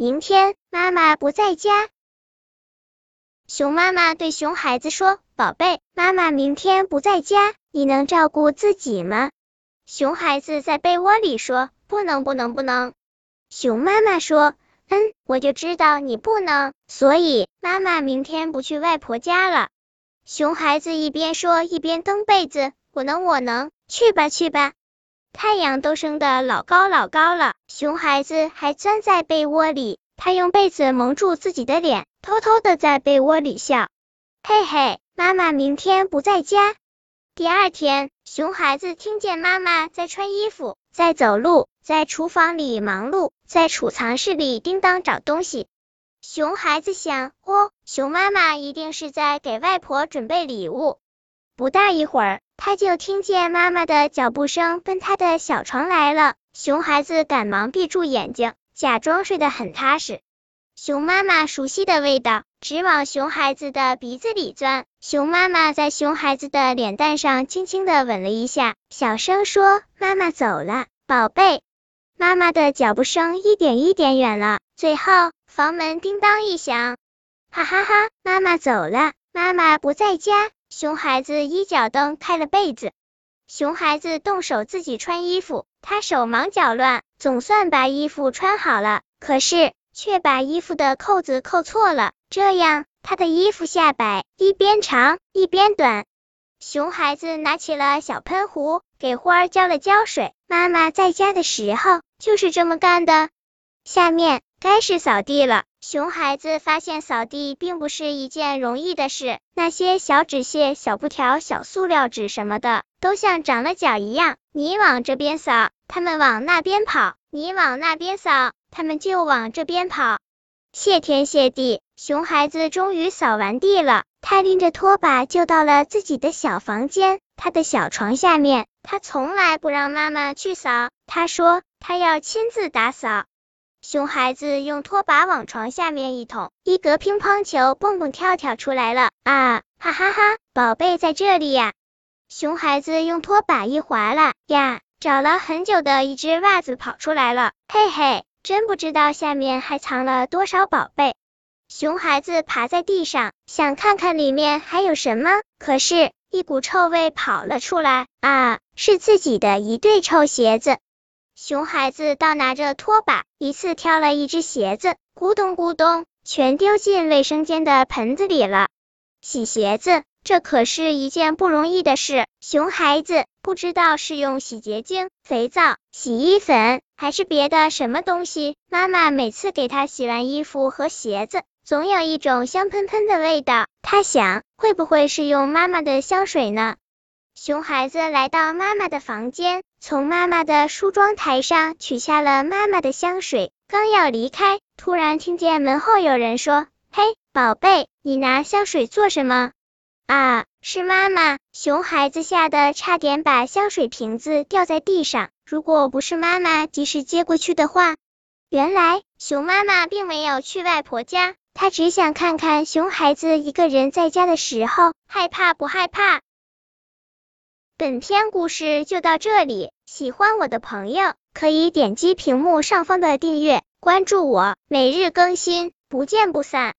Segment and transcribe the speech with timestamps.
[0.00, 1.88] 明天妈妈不在家。
[3.48, 9.32] 熊妈妈对熊孩子说：“宝贝，妈妈明天不在家，你能照顾自己吗？”
[9.86, 12.92] 熊孩子在被窝里说：“不能，不能，不能。”
[13.50, 14.54] 熊妈妈说
[14.88, 19.68] ：“嗯，我就知道你不能，所以妈妈明天不去外婆家了。”
[20.24, 24.74] 熊孩子一边说一边蹬被子：“我能，我能，去吧，去吧。”
[25.32, 33.88] 太阳都升得老高老高了，熊孩子还钻在被窝里，他用被子蒙住自己的脸，偷偷的在被窝里笑。
[34.42, 36.74] 嘿嘿，妈妈明天不在家。
[37.34, 45.68] 第二天，熊孩子听见妈妈在穿衣服，在走路，在厨房里忙碌，在储藏室里叮当找东西。
[46.20, 50.98] 熊孩子想，哦，熊妈妈一定是在给外婆准备礼物。
[51.58, 52.40] 不大一会儿。
[52.56, 60.20] 他就听见妈妈的脚步声奔他的小床来了，熊孩子赶忙闭住眼睛，假装睡得很踏实。
[60.76, 71.62] 熊妈妈熟悉的味道直往熊孩子的鼻子里钻，熊妈妈在熊孩子的脸蛋上轻轻的吻了一下，小声说：“妈妈走了，宝贝。”
[72.16, 76.96] 妈妈的脚步声一点一点远了，最后房门叮当一响，
[77.50, 80.50] 哈哈哈，妈妈走了，妈妈不在家。
[80.70, 82.92] 熊孩子一脚蹬开了被子，
[83.46, 96.04] 熊孩子动手自己穿衣服，他手忙脚乱，总算把衣服穿好了，可是却把衣服的扣子扣错了，这样他的衣服下摆一边长一边短。
[96.60, 100.34] 熊孩子拿起了小喷壶，给花儿浇了浇水。
[100.46, 103.30] 妈妈在家的时候就是这么干的。
[103.84, 105.64] 下面该是扫地了。
[105.80, 114.36] 熊孩子发现扫地并不是一件容易的事，那些小纸屑、小布条、小塑料纸什么的，都像长了脚一样。
[114.52, 120.18] 你往这边扫，他们往那边跑；你往那边扫，他们就往这边跑。
[120.72, 124.02] 谢天谢地，熊孩子终于扫完地了。
[124.20, 128.66] 他拎着拖把就到了自己的小房间，他的小床下面。
[128.82, 133.24] 他从来不让妈妈去扫，他说他要亲自打扫。
[133.90, 139.62] 熊孩子用拖把往床下面一捅，一格乒乓球蹦蹦跳跳出来了啊！
[139.78, 141.72] 哈哈哈，宝贝在这里呀！
[142.28, 151.14] 熊孩子用拖把一划拉呀，找了很久的一只袜子跑出来了，嘿嘿，真不知道下面还藏了多少宝贝。
[151.70, 160.76] 熊孩子爬在地上，想看看里面还有什么，可是，一股臭味跑了出来啊，是自己的一对臭鞋子。
[161.40, 168.66] 熊孩子倒拿着拖把，一次挑了一只鞋子，咕咚咕咚，全丢进卫生间的盆子里了。
[169.20, 172.26] 洗鞋子，这可是一件不容易的事。
[172.40, 178.56] 熊孩子不知道是用洗洁精、肥皂、洗衣粉，还是别的什么东西。
[178.68, 183.68] 妈妈每次给他洗完衣服和鞋子，总有一种香喷喷的味道。
[183.80, 186.74] 他想，会不会是用妈妈的香水呢？
[187.36, 197.02] 熊孩子来到妈妈的房间，从妈妈的梳妆台上取下了妈妈的香水，刚要离开，突然听见门后有人说：“嘿，
[197.32, 199.52] 宝贝，你拿香水做什么？”
[200.06, 201.38] 啊，是妈妈！
[201.52, 205.30] 熊孩子吓得差点把香水瓶子掉在地上。
[205.46, 207.94] 如果不是妈妈及时接过去的话，
[208.50, 216.20] 原来熊妈妈并没有去外婆家，她只想看看熊孩子一个人在家的时候害怕不害怕。
[217.80, 226.66] 本篇故事就到这里，喜欢我的朋友可以点击屏幕上方的订阅，关注我，每日更新，不见不散。